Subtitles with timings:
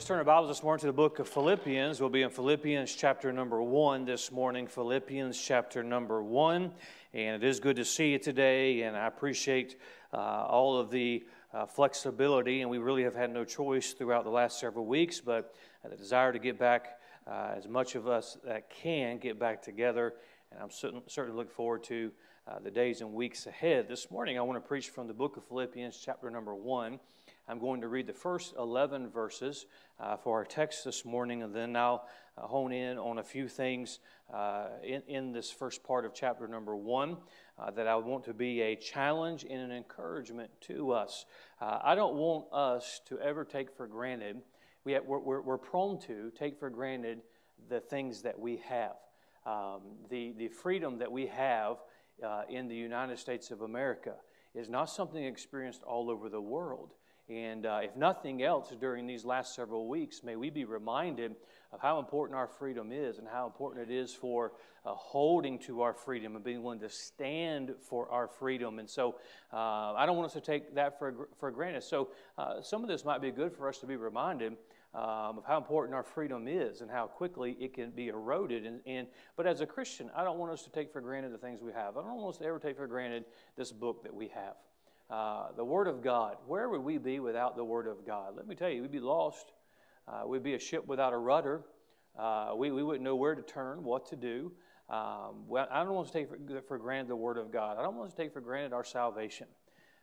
[0.00, 2.00] Let's turn our Bibles this morning to the book of Philippians.
[2.00, 4.66] We'll be in Philippians chapter number one this morning.
[4.66, 6.72] Philippians chapter number one.
[7.12, 9.78] And it is good to see you today, and I appreciate
[10.14, 12.62] uh, all of the uh, flexibility.
[12.62, 15.54] And we really have had no choice throughout the last several weeks, but
[15.86, 20.14] the desire to get back, uh, as much of us that can, get back together.
[20.50, 22.10] And I'm certain, certainly looking forward to
[22.48, 23.86] uh, the days and weeks ahead.
[23.86, 27.00] This morning, I want to preach from the book of Philippians, chapter number one.
[27.48, 29.66] I'm going to read the first 11 verses
[29.98, 32.06] uh, for our text this morning, and then I'll
[32.38, 33.98] uh, hone in on a few things
[34.32, 37.16] uh, in, in this first part of chapter number one
[37.58, 41.26] uh, that I want to be a challenge and an encouragement to us.
[41.60, 44.36] Uh, I don't want us to ever take for granted,
[44.84, 47.20] we have, we're, we're, prone to take for granted
[47.68, 48.96] the things that we have.
[49.44, 51.78] Um, the, the freedom that we have
[52.24, 54.14] uh, in the United States of America
[54.54, 56.94] is not something experienced all over the world.
[57.30, 61.36] And uh, if nothing else, during these last several weeks, may we be reminded
[61.72, 64.52] of how important our freedom is and how important it is for
[64.84, 68.80] uh, holding to our freedom and being willing to stand for our freedom.
[68.80, 69.14] And so
[69.52, 71.84] uh, I don't want us to take that for, for granted.
[71.84, 74.56] So uh, some of this might be good for us to be reminded.
[74.92, 78.66] Um, of how important our freedom is and how quickly it can be eroded.
[78.66, 81.38] And, and, but as a Christian, I don't want us to take for granted the
[81.38, 81.96] things we have.
[81.96, 83.24] I don't want us to ever take for granted
[83.56, 84.56] this book that we have.
[85.10, 86.36] Uh, the Word of God.
[86.46, 88.36] Where would we be without the Word of God?
[88.36, 89.52] Let me tell you, we'd be lost.
[90.06, 91.62] Uh, we'd be a ship without a rudder.
[92.16, 94.52] Uh, we, we wouldn't know where to turn, what to do.
[94.88, 97.76] Um, well, I don't want to take for, for, granted the Word of God.
[97.76, 99.48] I don't want to take for granted our salvation.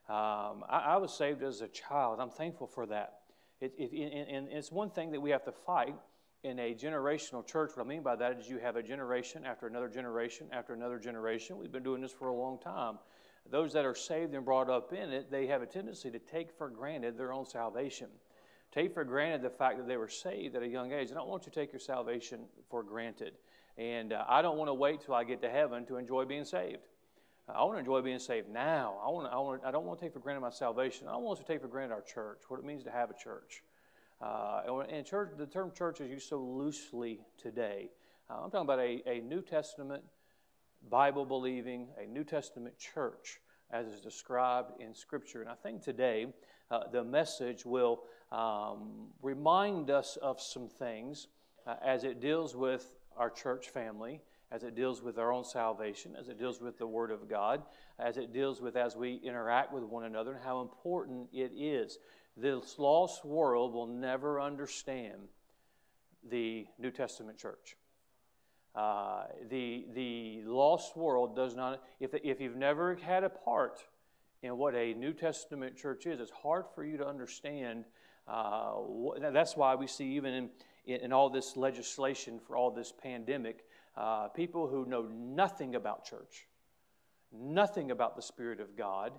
[0.09, 2.19] Um, I, I, was saved as a child.
[2.19, 3.19] I'm thankful for that.
[3.59, 3.91] It, it,
[4.29, 5.95] and it's one thing that we have to fight
[6.43, 7.71] in a generational church.
[7.75, 10.99] What I mean by that is you have a generation after another generation after another
[10.99, 11.57] generation.
[11.57, 12.97] We've been doing this for a long time
[13.51, 16.51] those that are saved and brought up in it, they have a tendency to take
[16.57, 18.07] for granted their own salvation.
[18.71, 21.09] Take for granted the fact that they were saved at a young age.
[21.11, 23.33] I don't want you to take your salvation for granted.
[23.77, 26.45] And uh, I don't want to wait till I get to heaven to enjoy being
[26.45, 26.87] saved.
[27.47, 28.97] I want to enjoy being saved now.
[29.01, 31.07] I, want I, want I don't want to take for granted my salvation.
[31.07, 33.13] I don't want to take for granted our church, what it means to have a
[33.13, 33.63] church.
[34.21, 37.89] Uh, and church, the term church is used so loosely today.
[38.29, 40.03] Uh, I'm talking about a, a New Testament
[40.89, 43.39] Bible believing, a New Testament church
[43.71, 45.41] as is described in Scripture.
[45.41, 46.27] And I think today
[46.71, 51.27] uh, the message will um, remind us of some things
[51.65, 54.21] uh, as it deals with our church family,
[54.51, 57.63] as it deals with our own salvation, as it deals with the Word of God,
[57.99, 61.97] as it deals with as we interact with one another, and how important it is.
[62.37, 65.27] This lost world will never understand
[66.29, 67.75] the New Testament church.
[68.75, 73.79] Uh, the, the lost world does not, if, if you've never had a part
[74.41, 77.85] in what a New Testament church is, it's hard for you to understand.
[78.27, 78.73] Uh,
[79.31, 80.49] that's why we see, even in,
[80.85, 86.03] in, in, all this legislation for all this pandemic, uh, people who know nothing about
[86.03, 86.47] church,
[87.31, 89.13] nothing about the Spirit of God,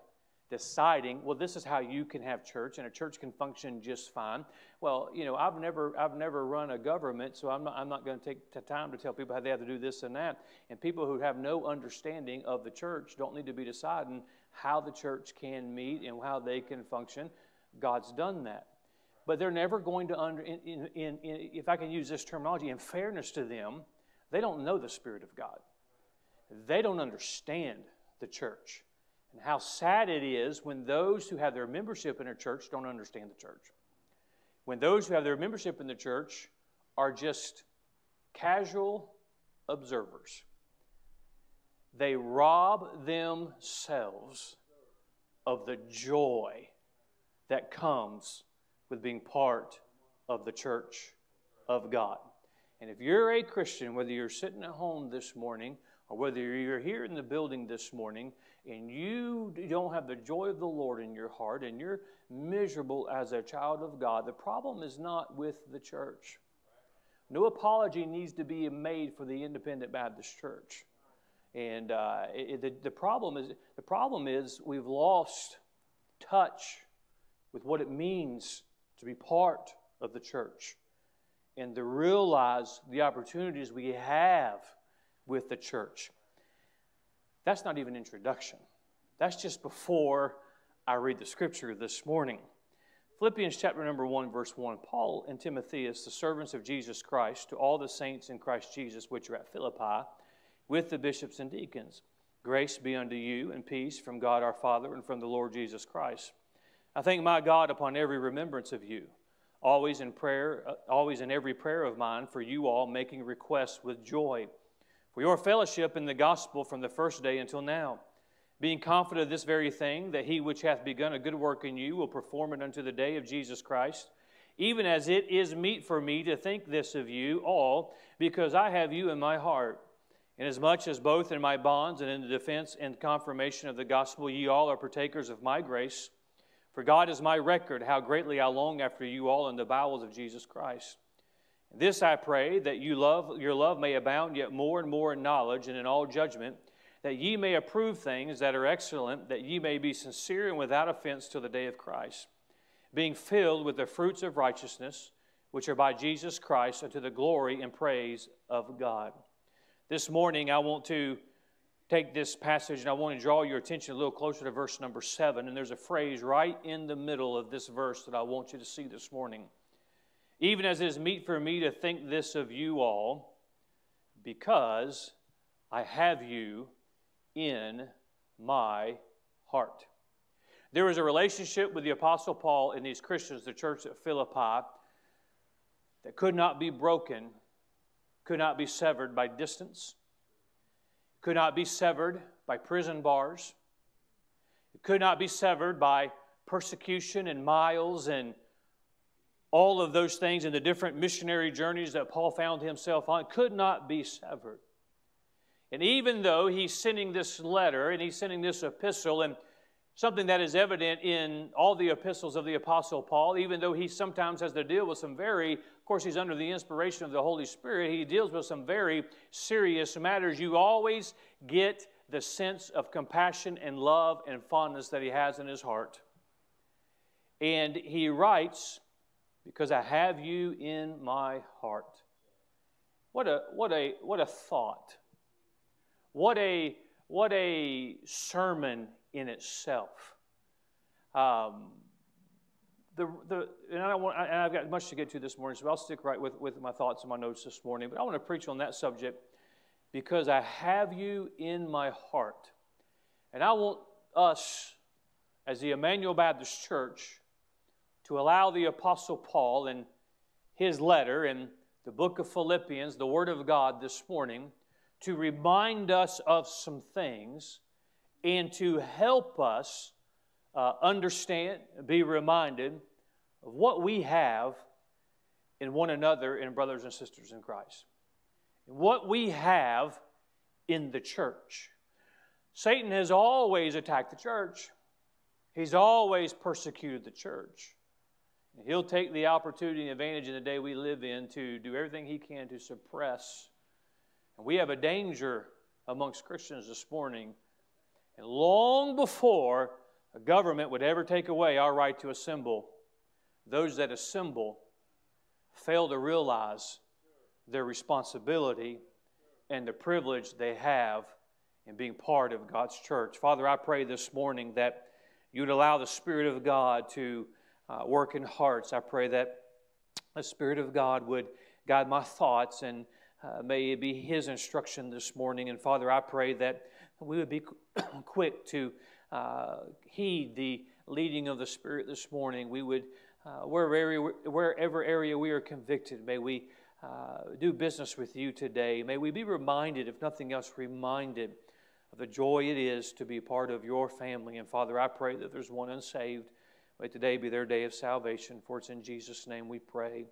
[0.50, 4.12] deciding, well, this is how you can have church, and a church can function just
[4.14, 4.44] fine.
[4.80, 8.04] Well, you know, I've never, I've never run a government, so I'm not, I'm not
[8.04, 10.16] going to take the time to tell people how they have to do this and
[10.16, 10.38] that.
[10.70, 14.80] And people who have no understanding of the church don't need to be deciding how
[14.80, 17.30] the church can meet and how they can function.
[17.78, 18.66] God's done that.
[19.26, 22.70] But they're never going to under, in, in, in, if I can use this terminology,
[22.70, 23.82] in fairness to them,
[24.30, 25.58] they don't know the Spirit of God.
[26.66, 27.80] They don't understand
[28.20, 28.84] the church.
[29.38, 32.86] And how sad it is when those who have their membership in a church don't
[32.86, 33.72] understand the church.
[34.64, 36.48] When those who have their membership in the church
[36.96, 37.62] are just
[38.34, 39.12] casual
[39.68, 40.42] observers.
[41.96, 44.56] They rob themselves
[45.46, 46.70] of the joy
[47.46, 48.42] that comes
[48.90, 49.78] with being part
[50.28, 51.14] of the church
[51.68, 52.18] of God.
[52.80, 55.76] And if you're a Christian, whether you're sitting at home this morning
[56.08, 58.32] or whether you're here in the building this morning
[58.68, 62.00] and you don't have the joy of the Lord in your heart and you're
[62.30, 66.38] miserable as a child of God, the problem is not with the church.
[67.30, 70.86] No apology needs to be made for the Independent Baptist Church.
[71.54, 75.58] And uh, it, the, the, problem is, the problem is we've lost
[76.20, 76.78] touch
[77.52, 78.62] with what it means
[79.00, 79.70] to be part
[80.00, 80.76] of the church
[81.56, 84.60] and to realize the opportunities we have
[85.26, 86.10] with the church.
[87.48, 88.58] That's not even introduction.
[89.18, 90.36] That's just before
[90.86, 92.40] I read the scripture this morning.
[93.18, 94.76] Philippians chapter number 1, verse 1.
[94.84, 99.10] Paul and Timotheus, the servants of Jesus Christ, to all the saints in Christ Jesus
[99.10, 100.06] which are at Philippi,
[100.68, 102.02] with the bishops and deacons.
[102.42, 105.86] Grace be unto you and peace from God our Father and from the Lord Jesus
[105.86, 106.32] Christ.
[106.94, 109.04] I thank my God upon every remembrance of you
[109.62, 113.80] always in prayer, uh, always in every prayer of mine for you all, making requests
[113.82, 114.46] with joy
[115.18, 117.98] for your fellowship in the gospel from the first day until now.
[118.60, 121.76] Being confident of this very thing, that he which hath begun a good work in
[121.76, 124.10] you will perform it unto the day of Jesus Christ,
[124.58, 128.70] even as it is meet for me to think this of you all, because I
[128.70, 129.80] have you in my heart.
[130.38, 134.30] Inasmuch as both in my bonds and in the defense and confirmation of the gospel
[134.30, 136.10] ye all are partakers of my grace,
[136.74, 140.04] for God is my record, how greatly I long after you all in the bowels
[140.04, 140.96] of Jesus Christ.
[141.74, 145.22] This I pray, that you love, your love may abound yet more and more in
[145.22, 146.56] knowledge and in all judgment,
[147.02, 150.88] that ye may approve things that are excellent, that ye may be sincere and without
[150.88, 152.26] offense till the day of Christ,
[152.92, 155.12] being filled with the fruits of righteousness,
[155.50, 159.12] which are by Jesus Christ, unto the glory and praise of God.
[159.88, 161.18] This morning, I want to
[161.88, 164.80] take this passage and I want to draw your attention a little closer to verse
[164.80, 165.48] number seven.
[165.48, 168.58] And there's a phrase right in the middle of this verse that I want you
[168.58, 169.44] to see this morning.
[170.40, 173.36] Even as it is meet for me to think this of you all,
[174.22, 175.12] because
[175.72, 176.68] I have you
[177.34, 177.88] in
[178.38, 178.94] my
[179.46, 179.86] heart.
[180.72, 184.66] There was a relationship with the Apostle Paul and these Christians, the church at Philippi,
[186.04, 187.30] that could not be broken,
[188.24, 189.94] could not be severed by distance,
[191.20, 193.54] could not be severed by prison bars.
[194.74, 196.12] It could not be severed by
[196.46, 198.34] persecution and miles and
[199.50, 203.52] all of those things and the different missionary journeys that Paul found himself on could
[203.52, 204.58] not be severed.
[205.72, 209.36] And even though he's sending this letter and he's sending this epistle, and
[209.94, 213.88] something that is evident in all the epistles of the Apostle Paul, even though he
[213.88, 217.20] sometimes has to deal with some very, of course, he's under the inspiration of the
[217.20, 220.38] Holy Spirit, he deals with some very serious matters.
[220.38, 221.14] You always
[221.46, 226.00] get the sense of compassion and love and fondness that he has in his heart.
[227.40, 228.80] And he writes,
[229.48, 232.02] Because I have you in my heart.
[233.12, 234.94] What a, what a, what a thought.
[236.12, 239.88] What a, what a sermon in itself.
[241.14, 241.72] Um,
[242.96, 245.66] the, the, and, I want, and I've got much to get to this morning, so
[245.68, 247.88] I'll stick right with, with my thoughts and my notes this morning.
[247.88, 249.24] But I want to preach on that subject
[249.92, 252.50] because I have you in my heart.
[253.32, 253.78] And I want
[254.14, 254.74] us,
[255.46, 257.20] as the Emmanuel Baptist Church,
[258.08, 259.84] to allow the Apostle Paul in
[260.54, 261.48] his letter in
[261.84, 264.50] the book of Philippians, the Word of God, this morning,
[265.00, 267.60] to remind us of some things
[268.24, 269.92] and to help us
[270.54, 272.80] uh, understand, be reminded
[273.44, 274.54] of what we have
[275.60, 277.84] in one another in brothers and sisters in Christ.
[278.64, 279.98] What we have
[280.66, 281.70] in the church.
[282.54, 284.70] Satan has always attacked the church.
[285.54, 287.76] He's always persecuted the church.
[288.66, 292.06] He'll take the opportunity and advantage in the day we live in to do everything
[292.06, 293.50] he can to suppress.
[294.36, 295.46] And we have a danger
[295.86, 297.34] amongst Christians this morning
[298.16, 299.70] and long before
[300.14, 302.68] a government would ever take away our right to assemble,
[303.46, 304.58] those that assemble
[305.52, 306.80] fail to realize
[307.46, 308.78] their responsibility
[309.50, 311.04] and the privilege they have
[311.66, 313.18] in being part of God's church.
[313.18, 314.84] Father, I pray this morning that
[315.32, 317.26] you would allow the Spirit of God to
[317.68, 318.72] uh, work in hearts.
[318.72, 319.36] I pray that
[320.14, 321.26] the Spirit of God would
[321.66, 322.86] guide my thoughts and
[323.22, 325.48] uh, may it be His instruction this morning.
[325.48, 326.62] And Father, I pray that
[327.00, 327.42] we would be
[328.04, 328.72] quick to
[329.10, 332.48] uh, heed the leading of the Spirit this morning.
[332.48, 332.84] We would,
[333.26, 336.44] uh, wherever, wherever area we are convicted, may we
[336.82, 338.82] uh, do business with you today.
[338.82, 341.32] May we be reminded, if nothing else, reminded
[341.92, 344.38] of the joy it is to be part of your family.
[344.38, 346.26] And Father, I pray that there's one unsaved.
[346.80, 350.06] May today be their day of salvation, for it's in Jesus' name we pray.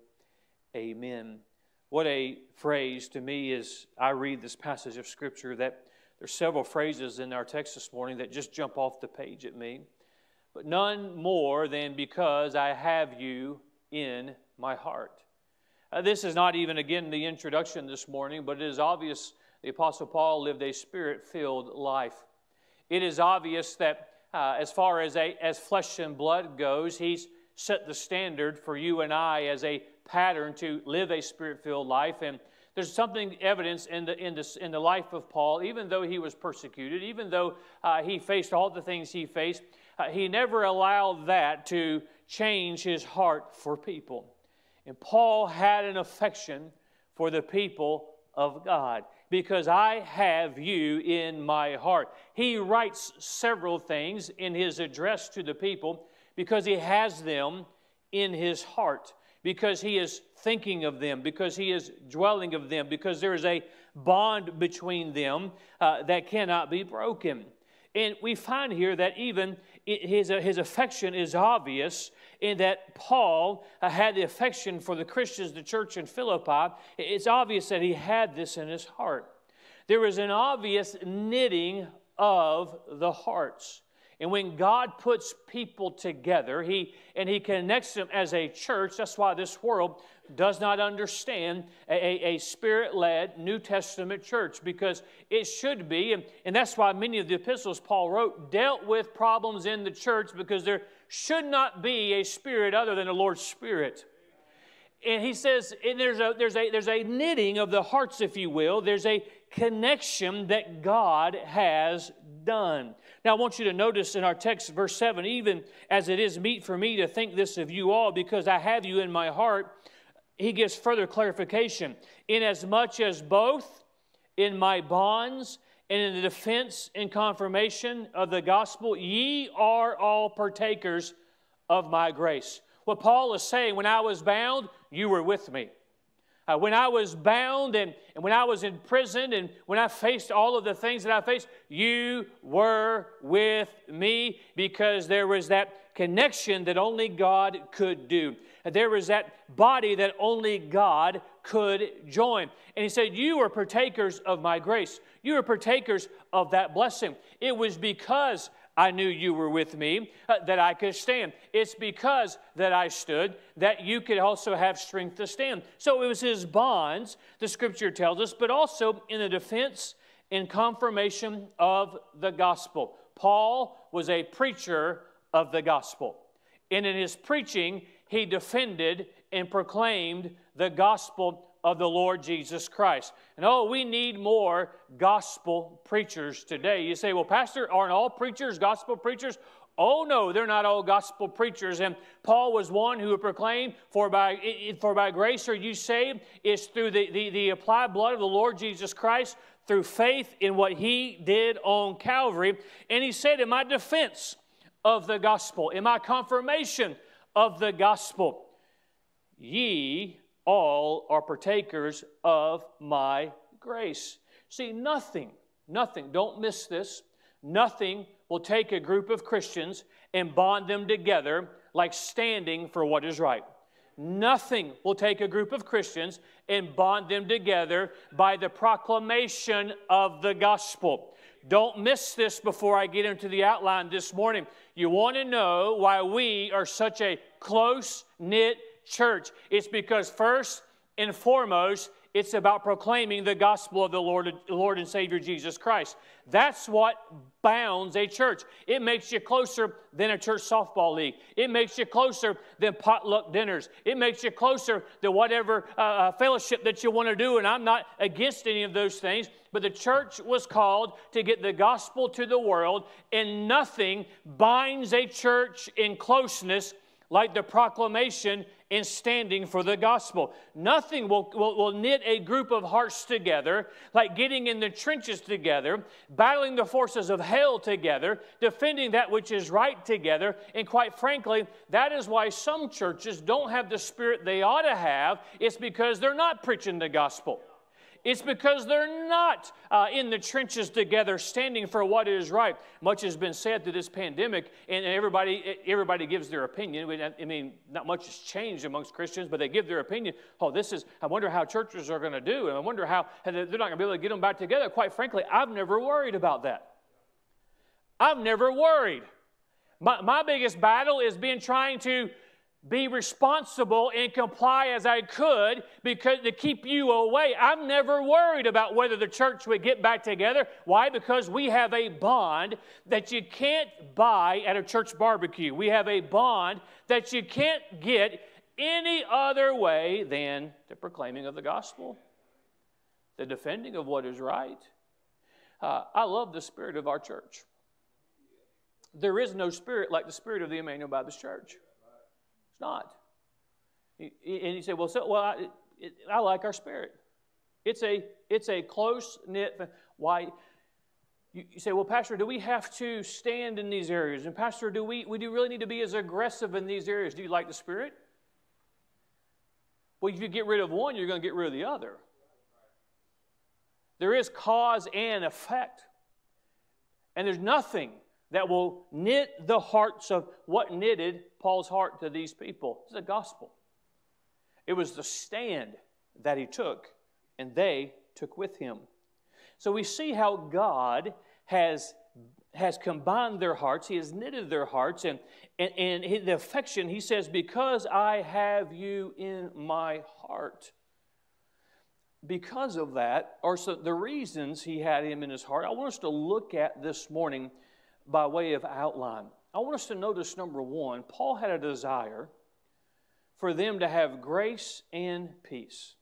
[0.75, 1.39] Amen.
[1.87, 5.85] What a phrase to me is I read this passage of Scripture that
[6.19, 9.55] there's several phrases in our text this morning that just jump off the page at
[9.55, 9.79] me,
[10.53, 15.23] but none more than because I have you in my heart.
[15.93, 19.31] Uh, this is not even, again, the introduction this morning, but it is obvious
[19.63, 22.25] the Apostle Paul lived a spirit filled life.
[22.89, 27.27] It is obvious that uh, as far as, a, as flesh and blood goes, he's
[27.55, 31.87] set the standard for you and I as a pattern to live a spirit filled
[31.87, 32.21] life.
[32.21, 32.39] And
[32.75, 36.19] there's something evidence in the, in, the, in the life of Paul, even though he
[36.19, 39.63] was persecuted, even though uh, he faced all the things he faced,
[39.97, 44.33] uh, he never allowed that to change his heart for people.
[44.85, 46.71] And Paul had an affection
[47.15, 52.09] for the people of God because I have you in my heart.
[52.33, 57.65] He writes several things in his address to the people because he has them
[58.11, 59.13] in his heart.
[59.47, 63.45] because he is thinking of them, because he is dwelling of them, because there is
[63.45, 63.63] a
[63.95, 67.45] bond between them uh, that cannot be broken.
[67.97, 72.11] And we find here that even his, uh, his affection is obvious
[72.41, 76.75] in that Paul uh, had the affection for the Christians, the church in Philippi.
[76.99, 79.31] It's obvious that he had this in his heart.
[79.87, 81.87] There was an obvious knitting
[82.19, 83.81] of the hearts.
[84.19, 89.17] And when God puts people together, he, and He connects them as a church, that's
[89.17, 90.01] why this world
[90.35, 96.23] does not understand a, a spirit led New Testament church because it should be, and,
[96.45, 100.31] and that's why many of the epistles Paul wrote dealt with problems in the church
[100.35, 104.03] because there should not be a spirit other than the Lord's Spirit.
[105.05, 108.35] And he says, and there's a, there's, a, there's a knitting of the hearts, if
[108.35, 108.81] you will.
[108.81, 109.23] There's a
[109.57, 112.11] connection that God has
[112.43, 112.93] done.
[113.25, 116.39] Now, I want you to notice in our text, verse 7, even as it is
[116.39, 119.29] meet for me to think this of you all, because I have you in my
[119.29, 119.71] heart,
[120.37, 121.95] he gives further clarification.
[122.27, 123.83] Inasmuch as both
[124.37, 125.57] in my bonds
[125.89, 131.15] and in the defense and confirmation of the gospel, ye are all partakers
[131.67, 132.61] of my grace.
[132.85, 135.69] What Paul is saying, when I was bound, you were with me.
[136.47, 139.87] Uh, when I was bound and, and when I was in prison and when I
[139.87, 145.49] faced all of the things that I faced, you were with me because there was
[145.49, 148.35] that connection that only God could do.
[148.63, 152.49] There was that body that only God could join.
[152.75, 154.99] And he said, You are partakers of my grace.
[155.23, 157.15] You are partakers of that blessing.
[157.41, 161.33] It was because I knew you were with me, uh, that I could stand.
[161.51, 165.63] It's because that I stood that you could also have strength to stand.
[165.79, 169.95] So it was his bonds, the scripture tells us, but also in the defense
[170.31, 172.95] and confirmation of the gospel.
[173.15, 175.01] Paul was a preacher
[175.33, 176.17] of the gospel.
[176.69, 183.13] And in his preaching, he defended and proclaimed the gospel of the Lord Jesus Christ.
[183.35, 186.83] And oh, we need more gospel preachers today.
[186.83, 189.37] You say, well, Pastor, aren't all preachers gospel preachers?
[189.77, 191.81] Oh, no, they're not all gospel preachers.
[191.81, 194.37] And Paul was one who proclaimed, for by,
[194.81, 198.25] for by grace are you saved, is through the, the, the applied blood of the
[198.25, 199.37] Lord Jesus Christ,
[199.67, 202.57] through faith in what he did on Calvary.
[202.89, 204.35] And he said, in my defense
[204.83, 206.95] of the gospel, in my confirmation
[207.35, 208.45] of the gospel,
[209.37, 214.17] ye all are partakers of my grace.
[214.49, 215.31] See, nothing,
[215.67, 217.03] nothing, don't miss this,
[217.43, 223.03] nothing will take a group of Christians and bond them together like standing for what
[223.03, 223.43] is right.
[223.97, 230.21] Nothing will take a group of Christians and bond them together by the proclamation of
[230.21, 231.15] the gospel.
[231.47, 234.45] Don't miss this before I get into the outline this morning.
[234.75, 239.31] You want to know why we are such a close knit church.
[239.49, 240.63] It's because, first
[240.97, 245.97] and foremost, it's about proclaiming the gospel of the Lord, Lord and Savior Jesus Christ.
[246.31, 246.95] That's what
[247.43, 248.41] bounds a church.
[248.65, 251.13] It makes you closer than a church softball league.
[251.35, 253.69] It makes you closer than potluck dinners.
[253.85, 257.37] It makes you closer than whatever uh, uh fellowship that you want to do.
[257.37, 261.43] And I'm not against any of those things, but the church was called to get
[261.43, 266.73] the gospel to the world, and nothing binds a church in closeness
[267.09, 270.33] like the proclamation and standing for the gospel.
[270.53, 275.21] Nothing will, will, will, knit a group of hearts together like getting in the trenches
[275.21, 280.35] together, battling the forces of hell together, defending that which is right together.
[280.53, 284.75] And quite frankly, that is why some churches don't have the spirit they ought to
[284.75, 285.19] have.
[285.39, 287.41] It's because they're not preaching the gospel.
[288.07, 292.55] It's because they're not uh, in the trenches together, standing for what is right.
[292.79, 296.89] Much has been said through this pandemic, and everybody, everybody gives their opinion.
[297.19, 300.15] I mean, not much has changed amongst Christians, but they give their opinion.
[300.39, 303.07] Oh, this is, I wonder how churches are going to do, and I wonder how
[303.25, 304.69] they're not going to be able to get them back together.
[304.69, 306.75] Quite frankly, I've never worried about that.
[307.99, 309.03] I've never worried.
[309.81, 312.09] My, my biggest battle is being trying to
[312.69, 317.33] be responsible and comply as I could because to keep you away.
[317.39, 320.47] I'm never worried about whether the church would get back together.
[320.65, 320.89] Why?
[320.89, 322.55] Because we have a bond
[322.87, 325.53] that you can't buy at a church barbecue.
[325.53, 328.21] We have a bond that you can't get
[328.57, 331.97] any other way than the proclaiming of the gospel,
[333.17, 334.61] the defending of what is right.
[335.61, 337.43] Uh, I love the spirit of our church.
[338.93, 341.55] There is no spirit like the spirit of the Emmanuel Baptist Church.
[342.57, 342.91] It's not.
[343.99, 345.47] And you say, well, so, well, I,
[345.79, 346.91] it, I like our spirit.
[347.65, 349.59] It's a, it's a close knit.
[349.97, 350.27] Why?
[351.33, 354.25] You, you say, well, Pastor, do we have to stand in these areas?
[354.25, 357.13] And Pastor, do we, we do really need to be as aggressive in these areas?
[357.13, 357.93] Do you like the spirit?
[360.01, 361.93] Well, if you get rid of one, you're going to get rid of the other.
[363.99, 365.83] There is cause and effect.
[367.15, 367.91] And there's nothing
[368.31, 372.81] that will knit the hearts of what knitted Paul's heart to these people.
[372.83, 373.51] It's the gospel.
[374.65, 375.75] It was the stand
[376.23, 376.87] that he took,
[377.39, 378.79] and they took with him.
[379.57, 381.13] So we see how God
[381.45, 381.93] has,
[382.53, 385.19] has combined their hearts, He has knitted their hearts, and,
[385.57, 390.71] and, and the affection, He says, Because I have you in my heart.
[392.25, 395.87] Because of that, or so the reasons He had him in His heart, I want
[395.87, 397.51] us to look at this morning
[398.07, 399.25] by way of outline.
[399.53, 402.29] I want us to notice number one, Paul had a desire
[403.37, 405.95] for them to have grace and peace.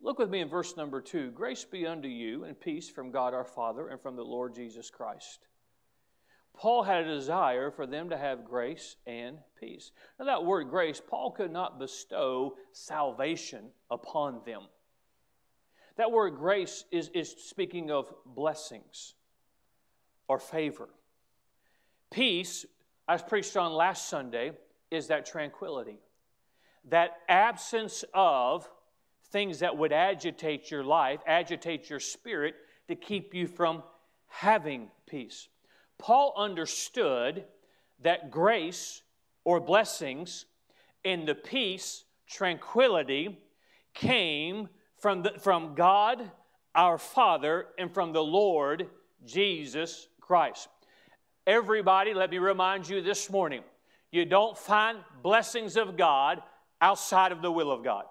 [0.00, 3.32] Look with me in verse number two Grace be unto you and peace from God
[3.32, 5.46] our Father and from the Lord Jesus Christ.
[6.56, 9.90] Paul had a desire for them to have grace and peace.
[10.18, 14.62] Now, that word grace, Paul could not bestow salvation upon them.
[15.96, 19.14] That word grace is, is speaking of blessings
[20.28, 20.88] or favor.
[22.10, 22.64] Peace,
[23.08, 24.52] as preached on last Sunday,
[24.90, 25.98] is that tranquility,
[26.88, 28.68] that absence of
[29.30, 32.54] things that would agitate your life, agitate your spirit
[32.88, 33.82] to keep you from
[34.28, 35.48] having peace.
[35.98, 37.44] Paul understood
[38.00, 39.02] that grace
[39.44, 40.46] or blessings
[41.02, 43.38] in the peace, tranquility
[43.94, 44.68] came
[44.98, 46.30] from, the, from God
[46.74, 48.88] our Father and from the Lord
[49.24, 50.68] Jesus Christ.
[51.46, 53.62] Everybody, let me remind you this morning
[54.10, 56.42] you don't find blessings of God
[56.80, 58.04] outside of the will of God.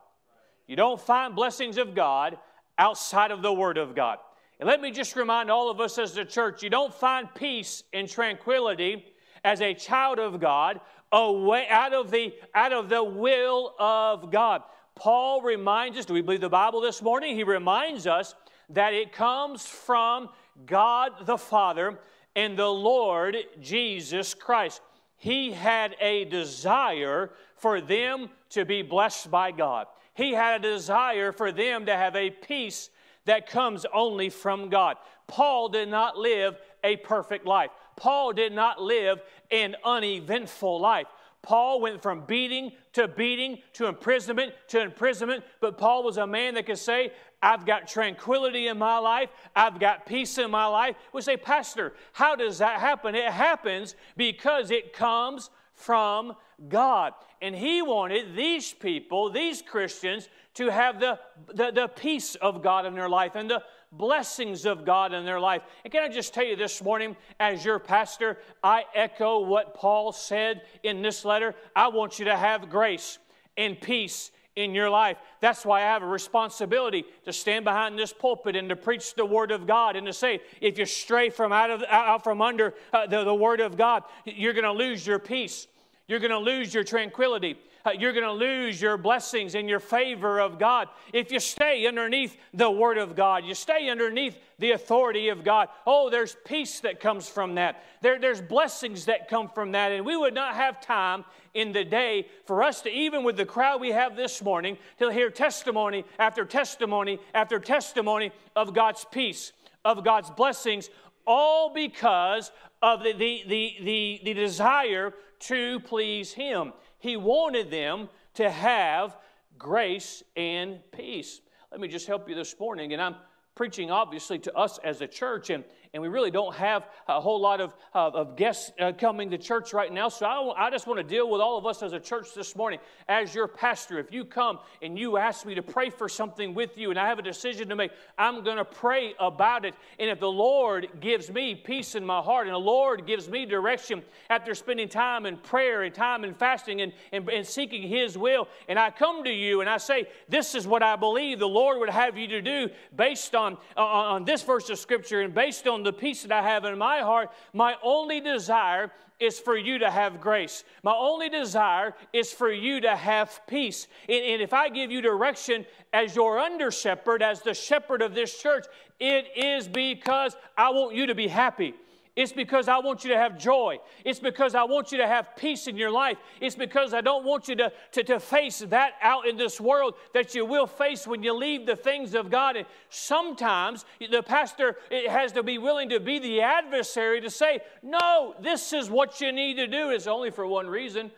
[0.67, 2.37] You don't find blessings of God
[2.77, 4.19] outside of the Word of God.
[4.59, 7.83] And let me just remind all of us as the church you don't find peace
[7.91, 9.03] and tranquility
[9.43, 10.79] as a child of God
[11.11, 14.61] away out of the out of the will of God.
[14.95, 17.35] Paul reminds us, do we believe the Bible this morning?
[17.35, 18.35] He reminds us
[18.69, 20.29] that it comes from
[20.67, 21.97] God the Father
[22.35, 24.81] and the Lord Jesus Christ.
[25.17, 29.87] He had a desire for them to be blessed by God.
[30.15, 32.89] He had a desire for them to have a peace
[33.25, 34.97] that comes only from God.
[35.27, 37.71] Paul did not live a perfect life.
[37.95, 41.07] Paul did not live an uneventful life.
[41.41, 46.53] Paul went from beating to beating to imprisonment to imprisonment, but Paul was a man
[46.55, 47.11] that could say,
[47.43, 50.95] I've got tranquility in my life, I've got peace in my life.
[51.11, 53.15] We say, Pastor, how does that happen?
[53.15, 56.35] It happens because it comes from
[56.69, 57.13] God.
[57.41, 61.19] And he wanted these people, these Christians, to have the,
[61.53, 65.39] the, the, peace of God in their life and the blessings of God in their
[65.39, 65.63] life.
[65.83, 70.13] And can I just tell you this morning, as your pastor, I echo what Paul
[70.13, 71.55] said in this letter.
[71.75, 73.17] I want you to have grace
[73.57, 75.17] and peace in your life.
[75.39, 79.25] That's why I have a responsibility to stand behind this pulpit and to preach the
[79.25, 82.73] Word of God and to say, if you stray from out of out from under
[82.91, 85.67] uh, the, the Word of God, you're going to lose your peace.
[86.07, 87.57] You're going to lose your tranquility.
[87.85, 90.87] Uh, you're going to lose your blessings and your favor of God.
[91.11, 95.67] If you stay underneath the Word of God, you stay underneath the authority of God.
[95.85, 97.83] Oh, there's peace that comes from that.
[98.01, 99.91] There, there's blessings that come from that.
[99.91, 103.45] And we would not have time in the day for us to, even with the
[103.45, 109.51] crowd we have this morning, to hear testimony after testimony after testimony of God's peace,
[109.83, 110.89] of God's blessings,
[111.27, 116.71] all because of the, the, the, the, the desire to please Him.
[117.03, 119.17] He wanted them to have
[119.57, 121.41] grace and peace.
[121.69, 123.17] Let me just help you this morning, and I'm
[123.55, 127.39] preaching obviously to us as a church, and and we really don't have a whole
[127.39, 130.09] lot of, of, of guests uh, coming to church right now.
[130.09, 132.55] So I, I just want to deal with all of us as a church this
[132.55, 132.79] morning.
[133.07, 136.79] As your pastor, if you come and you ask me to pray for something with
[136.79, 139.75] you and I have a decision to make, I'm going to pray about it.
[139.99, 143.45] And if the Lord gives me peace in my heart and the Lord gives me
[143.45, 144.01] direction
[144.31, 148.47] after spending time in prayer and time in fasting and, and, and seeking His will,
[148.67, 151.77] and I come to you and I say, This is what I believe the Lord
[151.79, 155.67] would have you to do based on, on, on this verse of Scripture and based
[155.67, 159.79] on the peace that I have in my heart, my only desire is for you
[159.79, 160.63] to have grace.
[160.83, 163.87] My only desire is for you to have peace.
[164.09, 168.15] And, and if I give you direction as your under shepherd, as the shepherd of
[168.15, 168.65] this church,
[168.99, 171.75] it is because I want you to be happy.
[172.15, 173.79] It's because I want you to have joy.
[174.05, 176.17] It's because I want you to have peace in your life.
[176.39, 179.95] It's because I don't want you to, to, to face that out in this world
[180.13, 182.55] that you will face when you leave the things of God.
[182.55, 184.77] And sometimes the pastor
[185.09, 189.31] has to be willing to be the adversary to say, No, this is what you
[189.31, 189.89] need to do.
[189.89, 191.09] It's only for one reason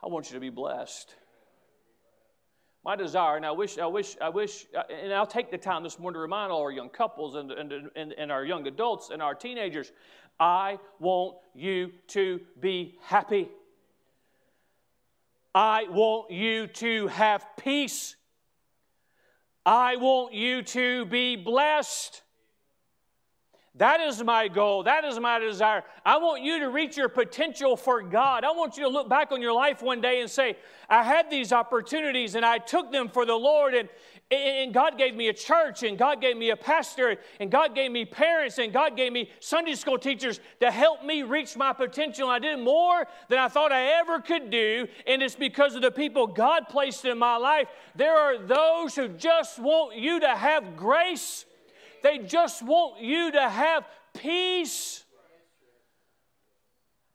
[0.00, 1.12] I want you to be blessed.
[2.84, 5.82] My desire, and I wish, I wish, I wish, uh, and I'll take the time
[5.82, 9.10] this morning to remind all our young couples and, and, and, and our young adults
[9.10, 9.90] and our teenagers
[10.38, 13.48] I want you to be happy.
[15.54, 18.16] I want you to have peace.
[19.64, 22.23] I want you to be blessed.
[23.76, 24.84] That is my goal.
[24.84, 25.82] That is my desire.
[26.06, 28.44] I want you to reach your potential for God.
[28.44, 30.56] I want you to look back on your life one day and say,
[30.88, 33.88] I had these opportunities and I took them for the Lord, and,
[34.30, 37.90] and God gave me a church, and God gave me a pastor, and God gave
[37.90, 42.28] me parents, and God gave me Sunday school teachers to help me reach my potential.
[42.28, 45.90] I did more than I thought I ever could do, and it's because of the
[45.90, 47.66] people God placed in my life.
[47.96, 51.44] There are those who just want you to have grace
[52.04, 55.04] they just want you to have peace.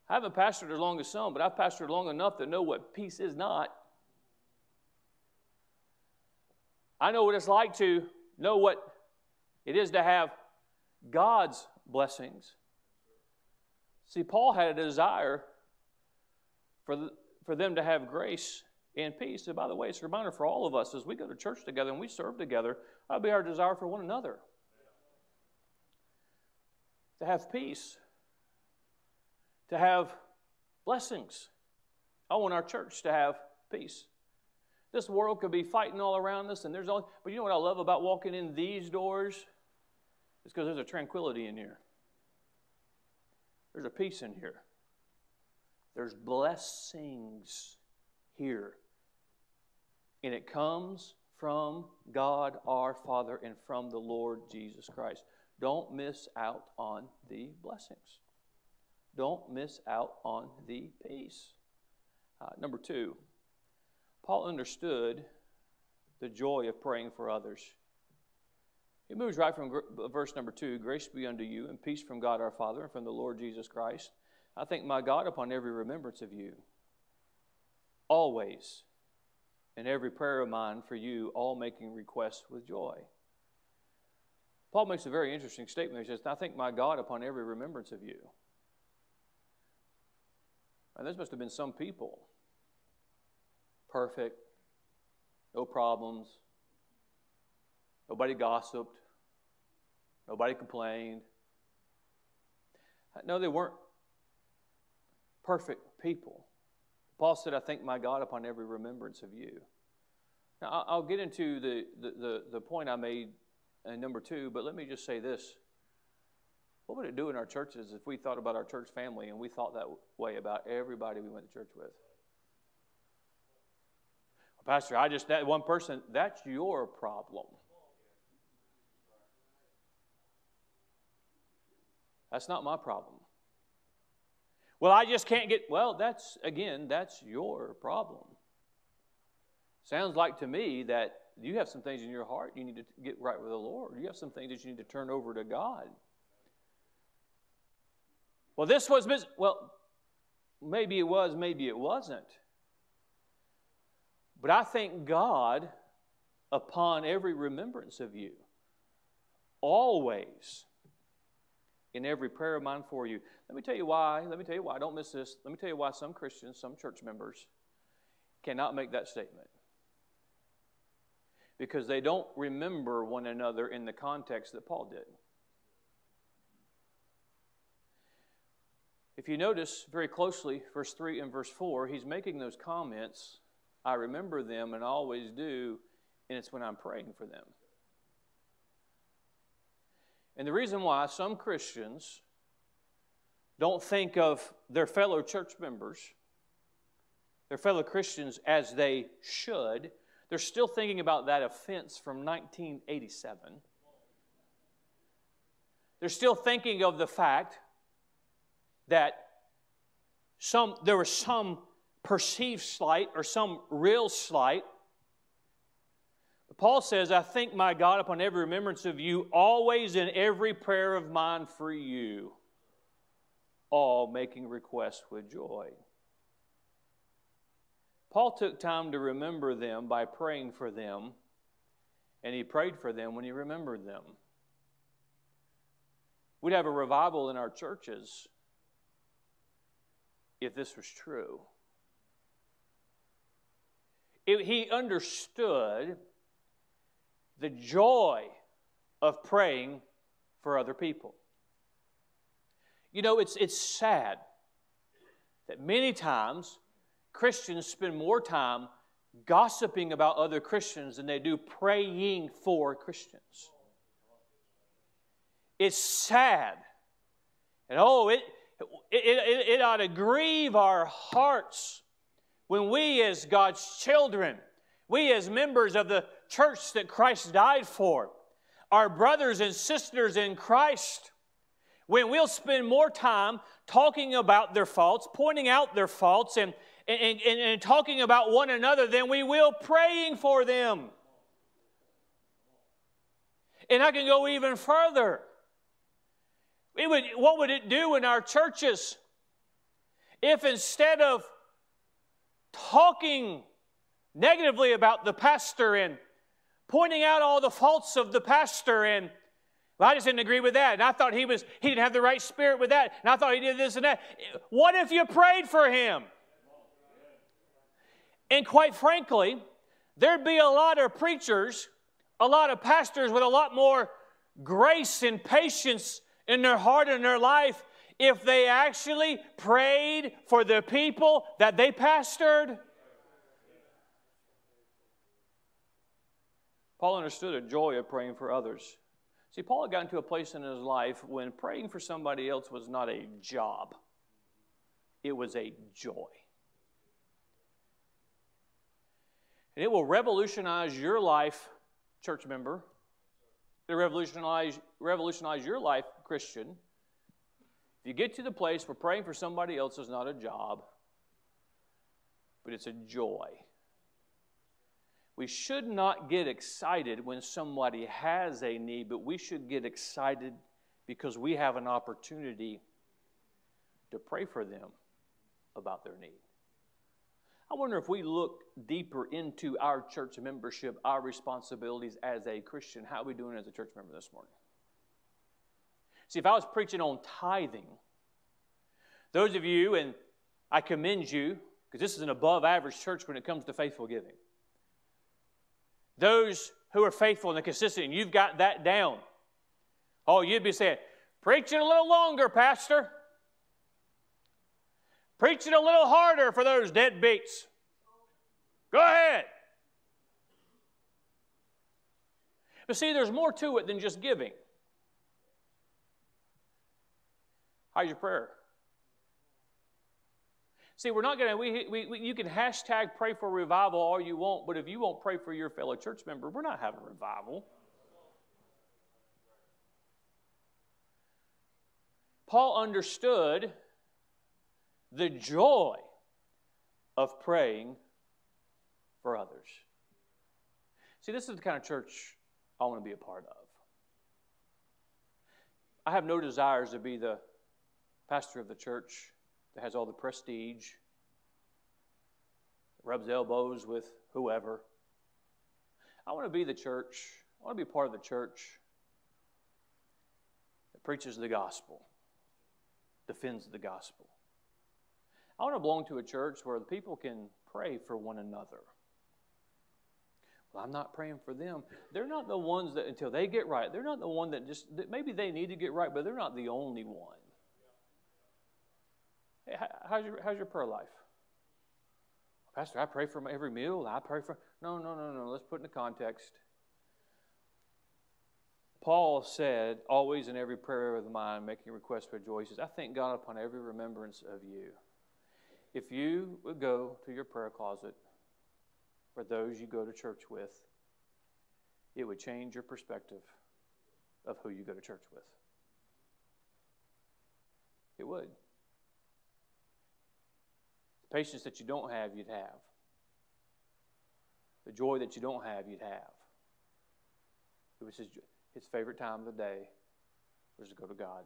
[0.09, 2.95] I haven't pastored as long as some, but I've pastored long enough to know what
[2.95, 3.69] peace is not.
[6.99, 8.01] I know what it's like to
[8.39, 8.81] know what
[9.63, 10.31] it is to have
[11.11, 12.55] God's blessings.
[14.07, 15.43] See, Paul had a desire
[16.83, 17.11] for, the,
[17.45, 18.63] for them to have grace
[18.97, 19.45] and peace.
[19.45, 21.35] And by the way, it's a reminder for all of us as we go to
[21.35, 24.39] church together and we serve together, that'll be our desire for one another
[27.19, 27.97] to have peace,
[29.69, 30.13] to have
[30.85, 31.49] blessings.
[32.29, 33.39] I want our church to have
[33.71, 34.05] peace.
[34.91, 37.51] This world could be fighting all around us, and there's all, but you know what
[37.51, 39.35] I love about walking in these doors?
[40.45, 41.79] It's because there's a tranquility in here.
[43.73, 44.61] There's a peace in here.
[45.95, 47.77] There's blessings
[48.35, 48.73] here.
[50.23, 55.23] And it comes from God our Father and from the Lord Jesus Christ.
[55.59, 58.19] Don't miss out on the blessings.
[59.17, 61.53] Don't miss out on the peace.
[62.39, 63.17] Uh, number two,
[64.23, 65.25] Paul understood
[66.19, 67.73] the joy of praying for others.
[69.09, 72.19] He moves right from gr- verse number two Grace be unto you, and peace from
[72.19, 74.11] God our Father and from the Lord Jesus Christ.
[74.55, 76.53] I thank my God upon every remembrance of you,
[78.07, 78.83] always,
[79.75, 82.97] in every prayer of mine for you, all making requests with joy.
[84.71, 86.05] Paul makes a very interesting statement.
[86.05, 88.17] He says, I thank my God upon every remembrance of you.
[90.95, 92.19] And this must have been some people.
[93.89, 94.37] Perfect,
[95.55, 96.27] no problems,
[98.07, 98.97] nobody gossiped,
[100.27, 101.21] nobody complained.
[103.25, 103.73] No, they weren't
[105.43, 106.45] perfect people.
[107.17, 109.59] Paul said, I thank my God upon every remembrance of you.
[110.61, 113.29] Now, I'll get into the, the, the, the point I made
[113.85, 115.55] and number two, but let me just say this.
[116.85, 119.37] What would it do in our churches if we thought about our church family and
[119.37, 119.85] we thought that
[120.17, 121.91] way about everybody we went to church with?
[124.65, 127.45] Pastor, I just, that one person, that's your problem.
[132.31, 133.15] That's not my problem.
[134.79, 138.23] Well, I just can't get, well, that's, again, that's your problem.
[139.89, 142.85] Sounds like to me that you have some things in your heart you need to
[143.03, 143.93] get right with the Lord.
[143.99, 145.85] You have some things that you need to turn over to God.
[148.55, 149.73] Well, this was, well,
[150.61, 152.37] maybe it was, maybe it wasn't.
[154.39, 155.67] But I thank God
[156.51, 158.33] upon every remembrance of you,
[159.59, 160.65] always,
[161.95, 163.21] in every prayer of mine for you.
[163.49, 164.21] Let me tell you why.
[164.21, 164.77] Let me tell you why.
[164.77, 165.37] Don't miss this.
[165.43, 167.47] Let me tell you why some Christians, some church members,
[168.43, 169.47] cannot make that statement
[171.59, 175.05] because they don't remember one another in the context that Paul did.
[179.17, 183.39] If you notice very closely, verse 3 and verse 4, he's making those comments.
[183.83, 185.77] I remember them and always do,
[186.29, 187.43] and it's when I'm praying for them.
[190.37, 192.21] And the reason why some Christians
[193.59, 195.99] don't think of their fellow church members,
[197.49, 199.91] their fellow Christians, as they should,
[200.29, 203.39] they're still thinking about that offense from 1987.
[205.99, 207.57] They're still thinking of the fact
[208.87, 209.13] that
[210.37, 211.59] some, there was some
[212.03, 214.63] perceived slight or some real slight.
[216.57, 220.95] Paul says, I thank my God upon every remembrance of you, always in every prayer
[220.95, 222.33] of mine for you,
[223.69, 225.69] all making requests with joy.
[228.11, 231.11] Paul took time to remember them by praying for them,
[232.23, 234.01] and he prayed for them when he remembered them.
[236.41, 238.27] We'd have a revival in our churches
[240.41, 241.41] if this was true.
[244.29, 245.97] it, he understood
[247.39, 248.25] the joy
[249.01, 249.81] of praying
[250.41, 251.15] for other people.
[252.91, 254.17] You know, it's, it's sad
[255.47, 256.59] that many times
[257.19, 258.69] Christians spend more time
[259.25, 263.49] gossiping about other Christians than they do praying for Christians.
[265.59, 266.53] It's sad.
[267.67, 268.21] And oh, it,
[268.89, 271.81] it, it, it ought to grieve our hearts
[272.47, 274.37] when we, as God's children,
[274.87, 278.11] we, as members of the church that Christ died for,
[278.71, 281.11] our brothers and sisters in Christ,
[281.85, 286.53] when we'll spend more time talking about their faults, pointing out their faults, and,
[286.87, 290.85] and, and, and talking about one another than we will praying for them.
[293.69, 295.21] And I can go even further.
[296.75, 298.97] It would, what would it do in our churches
[300.21, 301.23] if instead of
[302.51, 303.43] talking
[304.15, 305.97] negatively about the pastor and
[306.67, 309.09] pointing out all the faults of the pastor and
[309.77, 310.73] well, I just didn't agree with that.
[310.73, 312.93] And I thought he was he didn't have the right spirit with that.
[313.01, 314.01] And I thought he did this and that.
[314.49, 316.03] What if you prayed for him?
[318.31, 319.41] And quite frankly,
[319.97, 321.67] there'd be a lot of preachers,
[322.19, 323.89] a lot of pastors with a lot more
[324.43, 327.63] grace and patience in their heart and their life
[327.99, 332.57] if they actually prayed for the people that they pastored?
[336.79, 338.77] Paul understood the joy of praying for others.
[339.31, 342.49] See, Paul had gotten to a place in his life when praying for somebody else
[342.49, 343.75] was not a job,
[345.03, 346.07] it was a joy.
[349.59, 351.49] And it will revolutionize your life,
[352.01, 352.63] church member.
[353.67, 356.55] It'll revolutionize, revolutionize your life, Christian.
[357.81, 360.63] If you get to the place where praying for somebody else is not a job,
[362.45, 363.27] but it's a joy.
[365.17, 370.31] We should not get excited when somebody has a need, but we should get excited
[370.87, 372.61] because we have an opportunity
[373.91, 374.69] to pray for them
[375.57, 376.28] about their need.
[377.51, 382.83] I wonder if we look deeper into our church membership, our responsibilities as a Christian,
[382.83, 384.31] how are we doing as a church member this morning?
[386.07, 387.65] See, if I was preaching on tithing,
[389.11, 389.95] those of you, and
[390.51, 393.87] I commend you, because this is an above average church when it comes to faithful
[393.87, 394.13] giving.
[395.97, 398.97] Those who are faithful and consistent, and you've got that down.
[400.07, 400.77] Oh, you'd be saying,
[401.21, 402.89] preaching a little longer, Pastor.
[405.19, 407.45] Preach it a little harder for those deadbeats.
[408.71, 409.25] Go ahead.
[412.67, 414.31] But see, there's more to it than just giving.
[417.75, 418.29] How's your prayer?
[420.77, 423.99] See, we're not going to, we, we, we, you can hashtag pray for revival all
[423.99, 426.79] you want, but if you won't pray for your fellow church member, we're not having
[426.85, 427.45] revival.
[432.27, 433.51] Paul understood
[434.91, 435.75] the joy
[436.97, 437.75] of praying
[439.01, 439.47] for others.
[441.01, 442.17] See, this is the kind of church
[442.59, 443.35] I want to be a part of.
[445.85, 447.19] I have no desires to be the
[448.09, 449.11] pastor of the church
[449.55, 450.67] that has all the prestige,
[452.83, 454.61] rubs elbows with whoever.
[456.05, 457.07] I want to be the church.
[457.41, 458.59] I want to be part of the church
[460.73, 461.81] that preaches the gospel,
[463.07, 464.07] defends the gospel.
[465.39, 468.59] I want to belong to a church where the people can pray for one another.
[470.51, 471.63] Well, I'm not praying for them.
[471.93, 474.65] They're not the ones that, until they get right, they're not the one that just,
[474.75, 477.15] that maybe they need to get right, but they're not the only one.
[479.45, 479.55] Hey,
[479.87, 480.87] how's your, how's your prayer life?
[482.55, 483.87] Pastor, I pray for every meal.
[483.87, 484.37] I pray for.
[484.61, 485.29] No, no, no, no.
[485.29, 486.31] Let's put in the context.
[488.81, 492.95] Paul said, always in every prayer of mine, making requests for joy, says, I thank
[492.95, 494.71] God upon every remembrance of you.
[495.73, 497.95] If you would go to your prayer closet
[499.13, 500.61] for those you go to church with,
[501.95, 503.21] it would change your perspective
[504.25, 505.23] of who you go to church with.
[507.97, 508.29] It would.
[511.01, 512.55] The patience that you don't have, you'd have.
[514.65, 516.11] The joy that you don't have, you'd have.
[517.81, 518.07] It was his,
[518.53, 519.69] his favorite time of the day
[520.57, 521.23] was to go to God.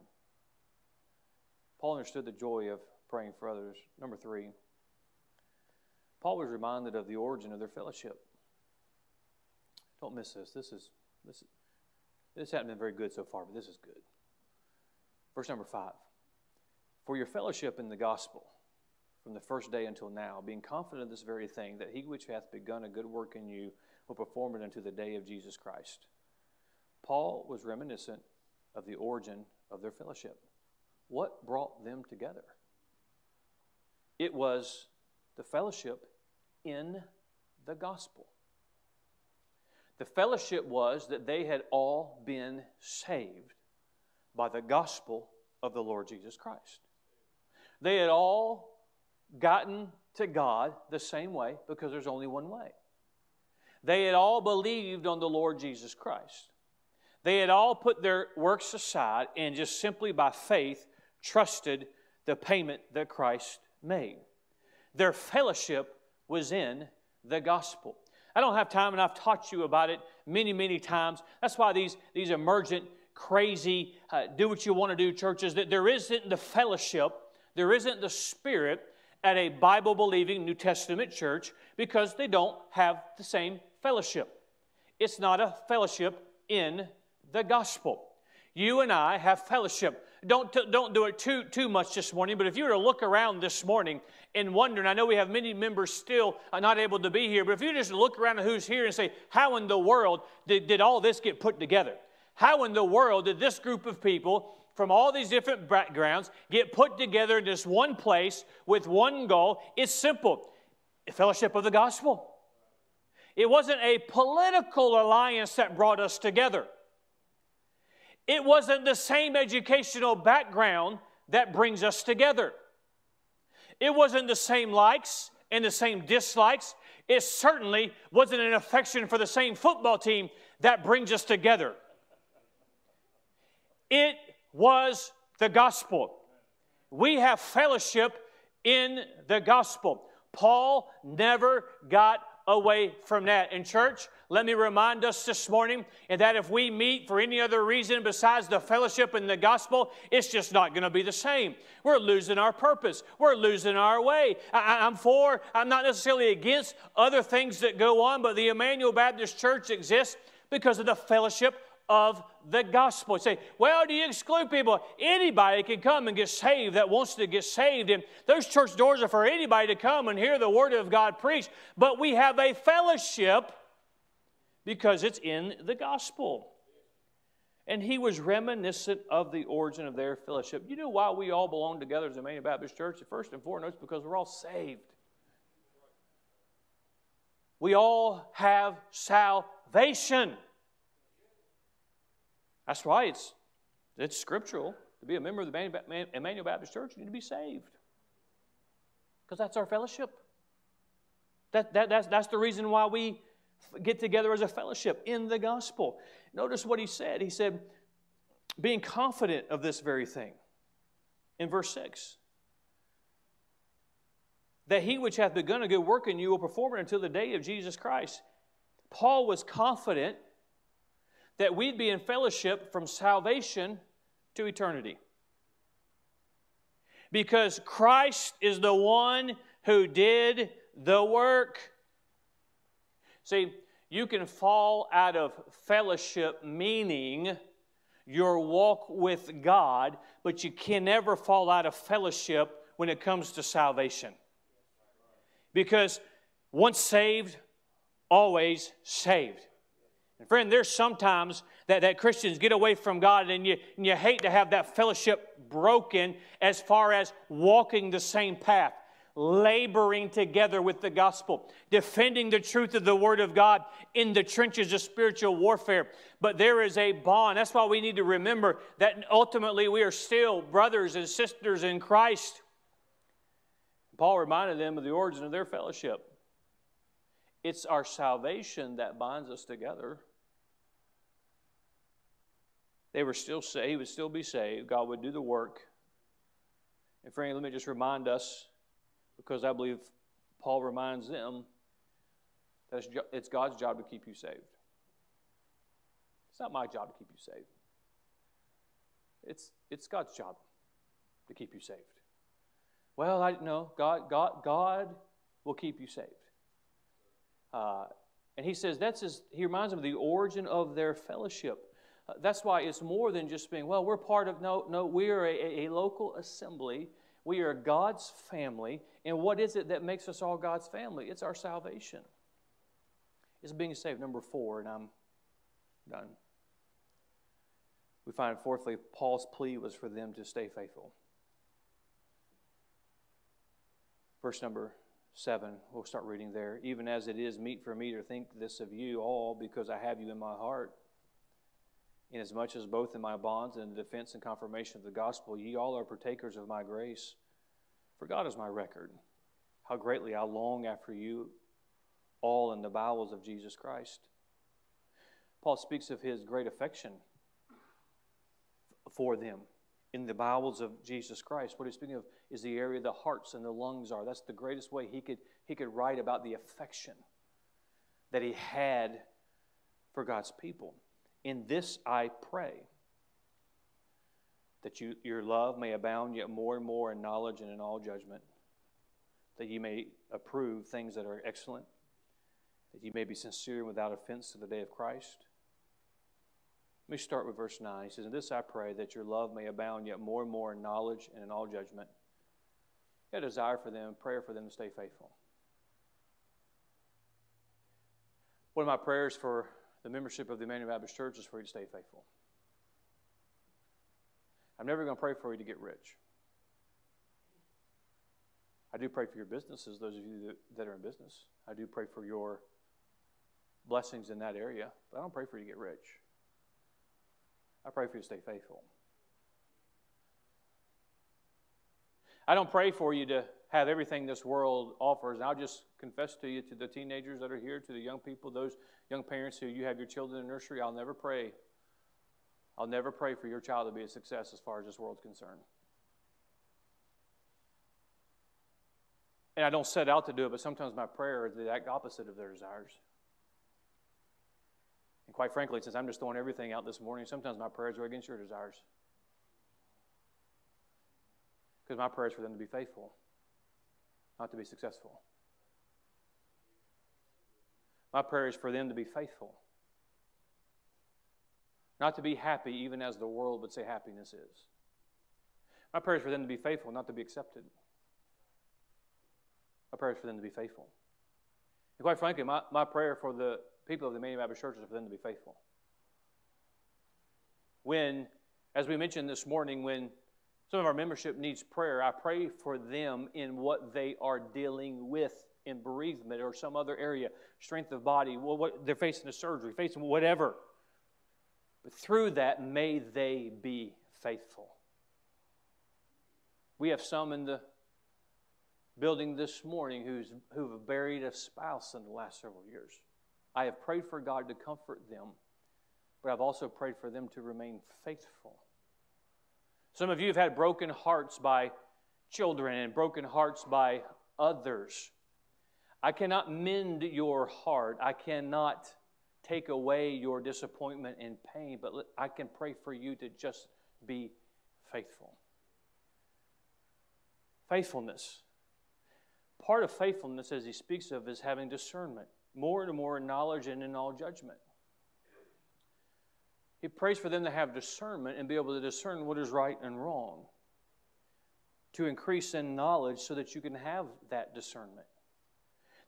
[1.80, 2.80] Paul understood the joy of
[3.14, 3.76] praying for others.
[4.00, 4.48] Number three,
[6.20, 8.18] Paul was reminded of the origin of their fellowship.
[10.00, 10.50] Don't miss this.
[10.50, 10.90] This is
[11.24, 11.44] this
[12.34, 14.02] this hasn't been very good so far, but this is good.
[15.32, 15.92] Verse number five.
[17.06, 18.46] For your fellowship in the gospel
[19.22, 22.26] from the first day until now, being confident of this very thing, that he which
[22.26, 23.72] hath begun a good work in you
[24.08, 26.06] will perform it unto the day of Jesus Christ.
[27.06, 28.22] Paul was reminiscent
[28.74, 30.40] of the origin of their fellowship.
[31.06, 32.42] What brought them together?
[34.18, 34.86] It was
[35.36, 36.06] the fellowship
[36.64, 37.02] in
[37.66, 38.26] the gospel.
[39.98, 43.54] The fellowship was that they had all been saved
[44.34, 45.28] by the gospel
[45.62, 46.80] of the Lord Jesus Christ.
[47.80, 48.78] They had all
[49.38, 52.68] gotten to God the same way because there's only one way.
[53.82, 56.48] They had all believed on the Lord Jesus Christ.
[57.22, 60.86] They had all put their works aside and just simply by faith
[61.22, 61.86] trusted
[62.26, 64.16] the payment that Christ made.
[64.94, 65.94] Their fellowship
[66.28, 66.86] was in
[67.24, 67.96] the gospel.
[68.36, 71.22] I don't have time, and I've taught you about it many, many times.
[71.40, 75.70] That's why these, these emergent, crazy, uh, do what you want to do churches, that
[75.70, 77.12] there isn't the fellowship,
[77.54, 78.80] there isn't the spirit
[79.22, 84.40] at a Bible believing New Testament church because they don't have the same fellowship.
[84.98, 86.18] It's not a fellowship
[86.48, 86.88] in
[87.32, 88.02] the gospel.
[88.54, 90.06] You and I have fellowship.
[90.26, 93.02] Don't, don't do it too, too much this morning, but if you were to look
[93.02, 94.00] around this morning
[94.34, 97.28] and wonder, and I know we have many members still uh, not able to be
[97.28, 99.78] here, but if you just look around at who's here and say, How in the
[99.78, 101.94] world did, did all this get put together?
[102.34, 106.72] How in the world did this group of people from all these different backgrounds get
[106.72, 109.60] put together in this one place with one goal?
[109.76, 110.50] It's simple
[111.12, 112.30] fellowship of the gospel.
[113.36, 116.66] It wasn't a political alliance that brought us together.
[118.26, 122.52] It wasn't the same educational background that brings us together.
[123.80, 126.74] It wasn't the same likes and the same dislikes.
[127.08, 131.74] It certainly wasn't an affection for the same football team that brings us together.
[133.90, 134.16] It
[134.52, 136.16] was the gospel.
[136.90, 138.12] We have fellowship
[138.62, 140.04] in the gospel.
[140.32, 143.52] Paul never got away from that.
[143.52, 147.64] In church, let me remind us this morning that if we meet for any other
[147.64, 151.54] reason besides the fellowship and the gospel, it's just not going to be the same.
[151.82, 153.02] We're losing our purpose.
[153.18, 154.36] We're losing our way.
[154.52, 158.92] I, am for, I'm not necessarily against other things that go on, but the Emmanuel
[158.92, 160.16] Baptist Church exists
[160.50, 161.54] because of the fellowship
[161.88, 163.16] of the gospel.
[163.16, 164.80] You say, well, do you exclude people?
[164.98, 167.90] Anybody can come and get saved that wants to get saved.
[167.90, 171.18] And those church doors are for anybody to come and hear the word of God
[171.18, 171.50] preached.
[171.76, 173.52] But we have a fellowship
[174.64, 176.50] because it's in the gospel.
[177.66, 180.64] And he was reminiscent of the origin of their fellowship.
[180.68, 183.00] You know why we all belong together as Emmanuel Baptist Church?
[183.08, 184.80] First and foremost, because we're all saved.
[187.58, 190.32] We all have salvation.
[192.66, 193.34] That's why it's,
[193.96, 194.74] it's scriptural.
[195.00, 197.68] To be a member of the Emmanuel Baptist Church, you need to be saved.
[199.24, 200.10] Because that's our fellowship.
[201.52, 203.20] That, that, that's, that's the reason why we
[203.82, 205.98] get together as a fellowship in the gospel.
[206.32, 207.20] Notice what he said.
[207.20, 207.60] He said,
[208.60, 210.32] being confident of this very thing.
[211.38, 212.16] In verse 6
[214.68, 217.08] that he which hath begun a good work in you will perform it until the
[217.08, 218.22] day of Jesus Christ.
[218.90, 220.16] Paul was confident
[221.38, 223.78] that we'd be in fellowship from salvation
[224.34, 224.98] to eternity.
[227.10, 231.58] Because Christ is the one who did the work.
[233.22, 233.52] See,
[233.88, 235.32] you can fall out of
[235.66, 237.36] fellowship, meaning
[238.06, 243.32] your walk with God, but you can never fall out of fellowship when it comes
[243.32, 244.12] to salvation.
[245.52, 246.00] Because
[246.50, 247.36] once saved,
[248.10, 249.40] always saved.
[250.24, 253.94] And friend, there's sometimes that, that Christians get away from God and you, and you
[253.94, 258.72] hate to have that fellowship broken as far as walking the same path,
[259.14, 264.22] laboring together with the gospel, defending the truth of the Word of God in the
[264.22, 265.88] trenches of spiritual warfare.
[266.22, 267.36] But there is a bond.
[267.36, 271.80] That's why we need to remember that ultimately we are still brothers and sisters in
[271.80, 272.40] Christ.
[273.98, 276.00] Paul reminded them of the origin of their fellowship.
[277.42, 279.98] It's our salvation that binds us together.
[282.94, 284.68] They were still saved, he would still be saved.
[284.68, 285.60] God would do the work.
[287.04, 288.46] And friend, let me just remind us,
[289.16, 289.78] because I believe
[290.40, 291.44] Paul reminds them
[292.70, 294.38] that it's God's job to keep you saved.
[296.30, 297.46] It's not my job to keep you saved.
[299.24, 300.36] It's, it's God's job
[301.26, 301.80] to keep you saved.
[302.96, 304.94] Well, I know God, God, God
[305.44, 306.08] will keep you saved.
[307.52, 307.86] Uh,
[308.36, 311.73] and he says that's his, he reminds them of the origin of their fellowship.
[312.08, 315.08] Uh, that's why it's more than just being, well, we're part of, no, no, we
[315.08, 316.88] are a, a local assembly.
[317.24, 318.82] We are God's family.
[319.04, 321.06] And what is it that makes us all God's family?
[321.06, 322.00] It's our salvation.
[323.42, 324.00] It's being saved.
[324.00, 324.88] Number four, and I'm
[325.90, 326.08] done.
[328.06, 330.90] We find, fourthly, Paul's plea was for them to stay faithful.
[334.20, 334.72] Verse number
[335.14, 336.60] seven, we'll start reading there.
[336.62, 339.78] Even as it is meet for me to think this of you all, because I
[339.78, 340.72] have you in my heart.
[342.14, 345.56] Inasmuch as both in my bonds and the defense and confirmation of the gospel, ye
[345.56, 347.16] all are partakers of my grace.
[347.98, 348.92] For God is my record,
[349.68, 351.30] how greatly I long after you
[352.20, 353.98] all in the bowels of Jesus Christ.
[355.42, 356.92] Paul speaks of his great affection
[358.92, 359.40] for them
[359.92, 361.58] in the bowels of Jesus Christ.
[361.58, 364.04] What he's speaking of is the area the hearts and the lungs are.
[364.04, 366.94] That's the greatest way he could, he could write about the affection
[368.12, 369.00] that he had
[369.92, 370.74] for God's people.
[371.24, 372.52] In this I pray
[374.62, 377.78] that you, your love may abound yet more and more in knowledge and in all
[377.78, 378.22] judgment,
[379.38, 381.64] that you may approve things that are excellent,
[382.72, 385.26] that you may be sincere and without offense to the day of Christ
[386.88, 387.84] let me start with verse 9.
[387.84, 390.52] He says, In this I pray that your love may abound yet more and more
[390.52, 391.88] in knowledge and in all judgment.
[393.14, 395.10] A desire for them, prayer for them to stay faithful.
[398.52, 399.48] One of my prayers for
[399.84, 402.02] the membership of the Emmanuel Baptist Church is for you to stay faithful.
[404.58, 405.96] I'm never going to pray for you to get rich.
[408.72, 411.26] I do pray for your businesses, those of you that, are in business.
[411.46, 412.40] I do pray for your
[413.68, 416.00] blessings in that area, but I don't pray for you to get rich.
[417.64, 418.62] I pray for you to stay faithful.
[422.26, 423.24] I don't pray for you to
[423.54, 425.18] have everything this world offers.
[425.18, 428.00] And I'll just confess to you, to the teenagers that are here, to the young
[428.00, 428.56] people, those
[428.90, 431.30] young parents who you have your children in nursery, I'll never pray.
[432.58, 435.00] I'll never pray for your child to be a success as far as this world's
[435.00, 435.40] concerned.
[439.36, 441.68] And I don't set out to do it, but sometimes my prayer is the exact
[441.68, 442.72] opposite of their desires.
[445.06, 447.84] And quite frankly, since I'm just throwing everything out this morning, sometimes my prayers are
[447.84, 448.56] against your desires.
[451.64, 452.92] Because my prayer is for them to be faithful,
[454.18, 455.00] not to be successful.
[457.92, 459.34] My prayer is for them to be faithful,
[461.80, 464.44] not to be happy, even as the world would say happiness is.
[465.72, 467.44] My prayer is for them to be faithful, not to be accepted.
[469.72, 470.68] My prayer is for them to be faithful.
[471.78, 474.68] And quite frankly, my, my prayer for the people of the Emmanuel Baptist churches is
[474.68, 475.34] for them to be faithful.
[477.64, 478.06] When,
[478.54, 479.90] as we mentioned this morning, when
[480.54, 484.88] some of our membership needs prayer, I pray for them in what they are dealing
[484.88, 485.12] with
[485.46, 487.08] in bereavement or some other area,
[487.40, 490.36] strength of body, well, what, they're facing a surgery, facing whatever.
[491.64, 494.46] But through that, may they be faithful.
[496.60, 497.40] We have some in the
[498.78, 502.70] building this morning who's, who've buried a spouse in the last several years.
[503.34, 505.08] I have prayed for God to comfort them,
[506.00, 508.36] but I've also prayed for them to remain faithful.
[509.74, 511.50] Some of you have had broken hearts by
[512.10, 513.82] children and broken hearts by
[514.18, 514.90] others.
[515.82, 517.78] I cannot mend your heart.
[517.82, 518.72] I cannot
[519.22, 523.48] take away your disappointment and pain, but I can pray for you to just
[523.86, 524.12] be
[524.70, 525.14] faithful.
[527.48, 528.22] Faithfulness.
[529.42, 533.62] Part of faithfulness, as he speaks of, is having discernment more and more knowledge and
[533.62, 534.38] in all judgment.
[536.64, 539.58] He prays for them to have discernment and be able to discern what is right
[539.62, 540.24] and wrong,
[541.74, 544.86] to increase in knowledge so that you can have that discernment.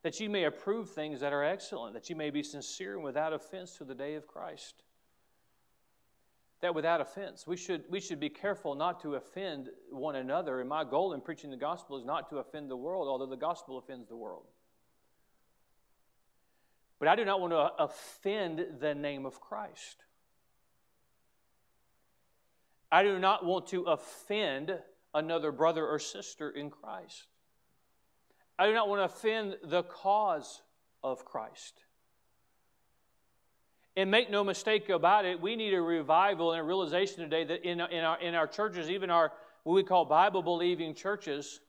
[0.03, 3.33] That you may approve things that are excellent, that you may be sincere and without
[3.33, 4.83] offense to the day of Christ.
[6.61, 10.61] That without offense, we should, we should be careful not to offend one another.
[10.61, 13.35] And my goal in preaching the gospel is not to offend the world, although the
[13.35, 14.45] gospel offends the world.
[16.99, 20.03] But I do not want to offend the name of Christ.
[22.91, 24.78] I do not want to offend
[25.14, 27.26] another brother or sister in Christ.
[28.59, 30.62] I do not want to offend the cause
[31.03, 31.82] of Christ.
[33.97, 37.64] And make no mistake about it, we need a revival and a realization today that
[37.64, 39.32] in, in, our, in our churches, even our
[39.64, 41.61] what we call Bible believing churches,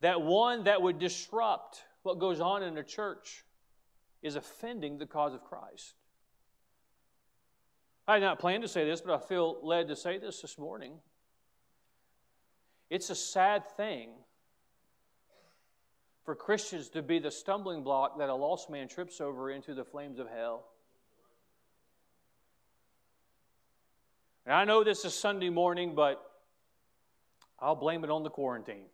[0.00, 3.44] that one that would disrupt what goes on in the church
[4.22, 5.94] is offending the cause of Christ.
[8.06, 10.58] I had not planned to say this, but I feel led to say this this
[10.58, 10.94] morning.
[12.90, 14.10] It's a sad thing
[16.24, 19.84] for Christians to be the stumbling block that a lost man trips over into the
[19.84, 20.66] flames of hell.
[24.46, 26.20] And I know this is Sunday morning, but
[27.60, 28.86] I'll blame it on the quarantine.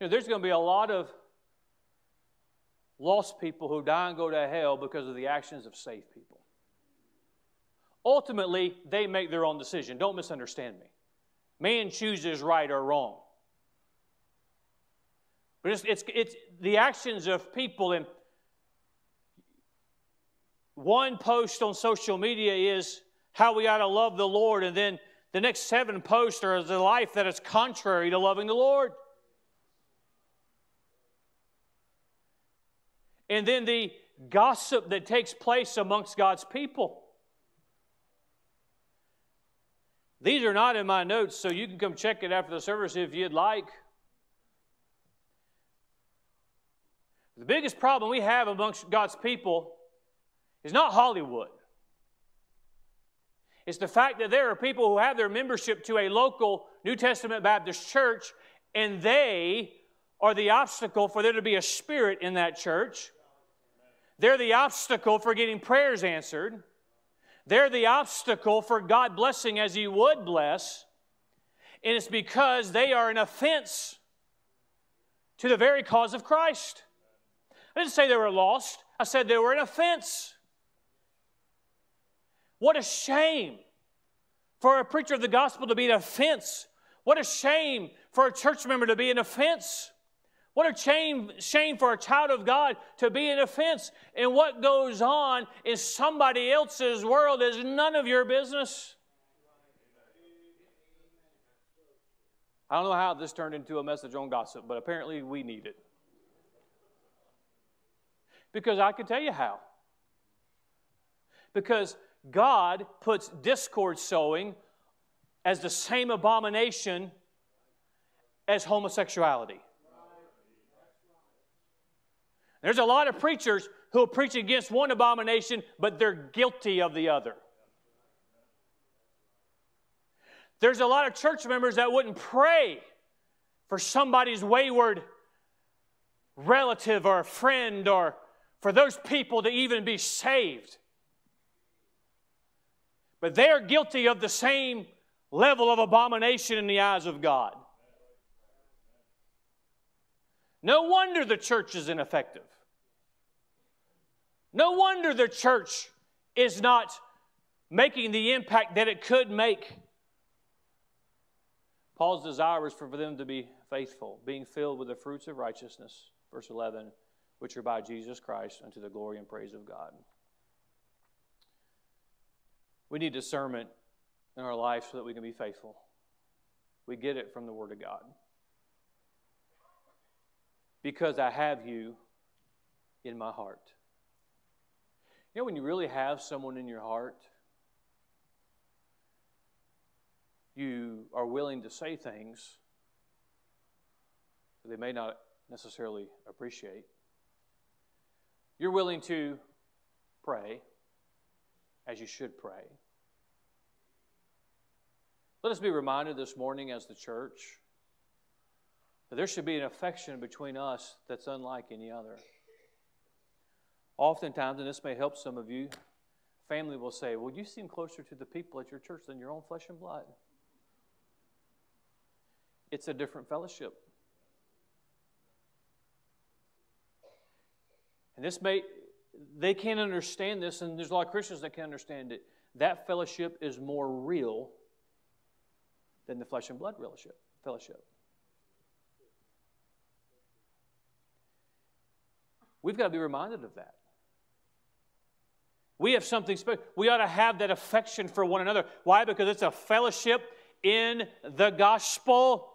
[0.00, 1.12] You know, there's going to be a lot of
[2.98, 6.40] lost people who die and go to hell because of the actions of saved people.
[8.04, 9.98] Ultimately, they make their own decision.
[9.98, 10.86] Don't misunderstand me.
[11.60, 13.16] Man chooses right or wrong.
[15.62, 18.06] But it's, it's, it's the actions of people, and
[20.74, 23.00] one post on social media is
[23.32, 24.98] how we ought to love the Lord, and then
[25.32, 28.92] the next seven posts are the life that is contrary to loving the Lord.
[33.30, 33.92] And then the
[34.30, 37.02] gossip that takes place amongst God's people.
[40.20, 42.96] These are not in my notes, so you can come check it after the service
[42.96, 43.68] if you'd like.
[47.36, 49.76] The biggest problem we have amongst God's people
[50.64, 51.48] is not Hollywood.
[53.64, 56.96] It's the fact that there are people who have their membership to a local New
[56.96, 58.32] Testament Baptist church,
[58.74, 59.72] and they
[60.20, 63.10] are the obstacle for there to be a spirit in that church.
[64.18, 66.62] They're the obstacle for getting prayers answered.
[67.46, 70.84] They're the obstacle for God blessing as He would bless.
[71.84, 73.96] And it's because they are an offense
[75.38, 76.82] to the very cause of Christ.
[77.74, 80.34] I didn't say they were lost, I said they were an offense.
[82.58, 83.58] What a shame
[84.60, 86.66] for a preacher of the gospel to be an offense.
[87.04, 89.92] What a shame for a church member to be an offense.
[90.58, 93.92] What a shame, shame for a child of God to be an offense.
[94.16, 98.96] And what goes on in somebody else's world is none of your business.
[102.68, 105.64] I don't know how this turned into a message on gossip, but apparently we need
[105.64, 105.76] it.
[108.50, 109.60] Because I can tell you how.
[111.54, 111.96] Because
[112.32, 114.56] God puts discord sowing
[115.44, 117.12] as the same abomination
[118.48, 119.60] as homosexuality.
[122.68, 126.92] There's a lot of preachers who will preach against one abomination, but they're guilty of
[126.92, 127.34] the other.
[130.60, 132.80] There's a lot of church members that wouldn't pray
[133.70, 135.02] for somebody's wayward
[136.36, 138.14] relative or friend or
[138.60, 140.76] for those people to even be saved.
[143.22, 144.84] But they are guilty of the same
[145.30, 147.54] level of abomination in the eyes of God.
[150.62, 152.42] No wonder the church is ineffective.
[154.58, 155.88] No wonder the church
[156.34, 156.92] is not
[157.70, 159.72] making the impact that it could make.
[161.96, 166.10] Paul's desire is for them to be faithful, being filled with the fruits of righteousness,
[166.32, 166.90] verse 11,
[167.38, 169.92] which are by Jesus Christ unto the glory and praise of God.
[172.90, 173.68] We need discernment
[174.36, 175.76] in our life so that we can be faithful.
[176.84, 178.02] We get it from the Word of God.
[180.82, 181.94] Because I have you
[183.04, 183.60] in my heart.
[185.38, 187.22] Know, when you really have someone in your heart,
[190.56, 192.56] you are willing to say things
[194.64, 195.16] that they may not
[195.48, 196.86] necessarily appreciate.
[198.58, 199.38] You're willing to
[200.24, 200.60] pray
[201.86, 202.64] as you should pray.
[205.44, 207.60] Let us be reminded this morning as the church
[209.08, 212.16] that there should be an affection between us that's unlike any other.
[213.98, 215.68] Oftentimes, and this may help some of you,
[216.48, 219.30] family will say, Well, you seem closer to the people at your church than your
[219.30, 220.04] own flesh and blood.
[222.70, 223.74] It's a different fellowship.
[228.16, 228.62] And this may,
[229.38, 232.22] they can't understand this, and there's a lot of Christians that can't understand it.
[232.54, 234.50] That fellowship is more real
[236.06, 236.76] than the flesh and blood
[237.44, 237.84] fellowship.
[242.62, 243.74] We've got to be reminded of that.
[245.78, 246.62] We have something special.
[246.76, 248.64] We ought to have that affection for one another.
[248.84, 249.04] Why?
[249.04, 250.22] Because it's a fellowship
[250.62, 252.48] in the gospel.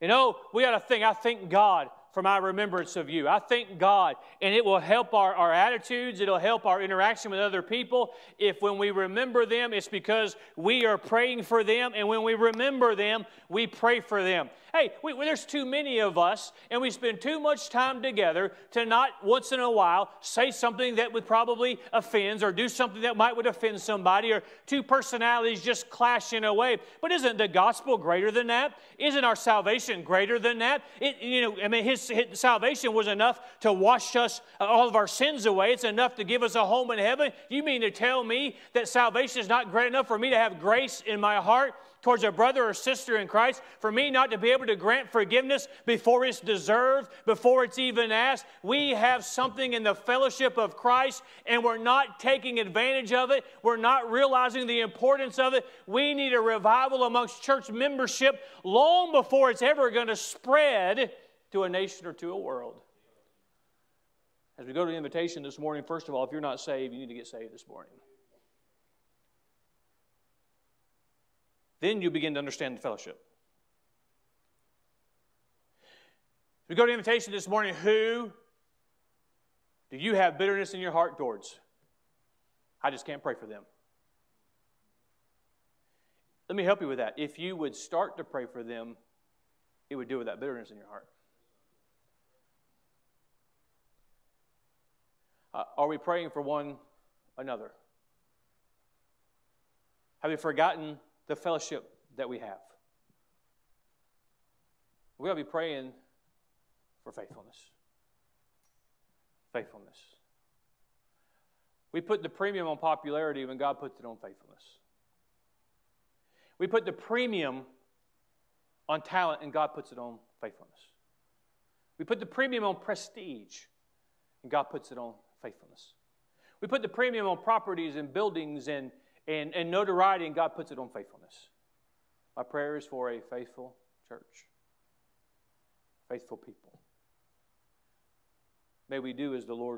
[0.00, 3.28] You know, we ought to think, I thank God for my remembrance of you.
[3.28, 7.40] I thank God, and it will help our, our attitudes, it'll help our interaction with
[7.40, 8.10] other people.
[8.38, 12.34] If when we remember them, it's because we are praying for them, and when we
[12.34, 14.48] remember them, we pray for them.
[14.78, 18.86] Hey, we, there's too many of us, and we spend too much time together to
[18.86, 23.16] not once in a while say something that would probably offends or do something that
[23.16, 26.76] might would offend somebody, or two personalities just clash in a way.
[27.00, 28.74] But isn't the gospel greater than that?
[28.98, 30.82] Isn't our salvation greater than that?
[31.00, 34.64] It, you know, I mean, his his, his salvation was enough to wash us uh,
[34.64, 35.72] all of our sins away.
[35.72, 37.32] It's enough to give us a home in heaven.
[37.48, 40.60] You mean to tell me that salvation is not great enough for me to have
[40.60, 44.38] grace in my heart towards a brother or sister in Christ, for me not to
[44.38, 48.44] be able to grant forgiveness before it's deserved, before it's even asked.
[48.62, 53.44] We have something in the fellowship of Christ, and we're not taking advantage of it.
[53.62, 55.66] We're not realizing the importance of it.
[55.86, 61.12] We need a revival amongst church membership long before it's ever going to spread
[61.52, 62.74] to a nation or to a world.
[64.58, 66.92] As we go to the invitation this morning, first of all, if you're not saved,
[66.92, 67.92] you need to get saved this morning.
[71.80, 73.20] Then you begin to understand the fellowship.
[76.68, 77.74] We go to invitation this morning.
[77.74, 78.30] Who
[79.90, 81.58] do you have bitterness in your heart towards?
[82.82, 83.62] I just can't pray for them.
[86.48, 87.14] Let me help you with that.
[87.16, 88.96] If you would start to pray for them,
[89.90, 91.06] it would deal with that bitterness in your heart.
[95.54, 96.76] Uh, are we praying for one
[97.36, 97.70] another?
[100.20, 100.98] Have you forgotten
[101.28, 102.58] the fellowship that we have.
[105.18, 105.92] We ought to be praying
[107.04, 107.56] for faithfulness.
[109.52, 109.96] Faithfulness.
[111.92, 114.62] We put the premium on popularity when God puts it on faithfulness.
[116.58, 117.62] We put the premium
[118.88, 120.78] on talent and God puts it on faithfulness.
[121.98, 123.60] We put the premium on prestige
[124.42, 125.94] and God puts it on faithfulness.
[126.60, 128.90] We put the premium on properties and buildings and
[129.28, 131.50] and, and notoriety, and God puts it on faithfulness.
[132.36, 133.76] My prayer is for a faithful
[134.08, 134.46] church,
[136.08, 136.78] faithful people.
[138.88, 139.76] May we do as the Lord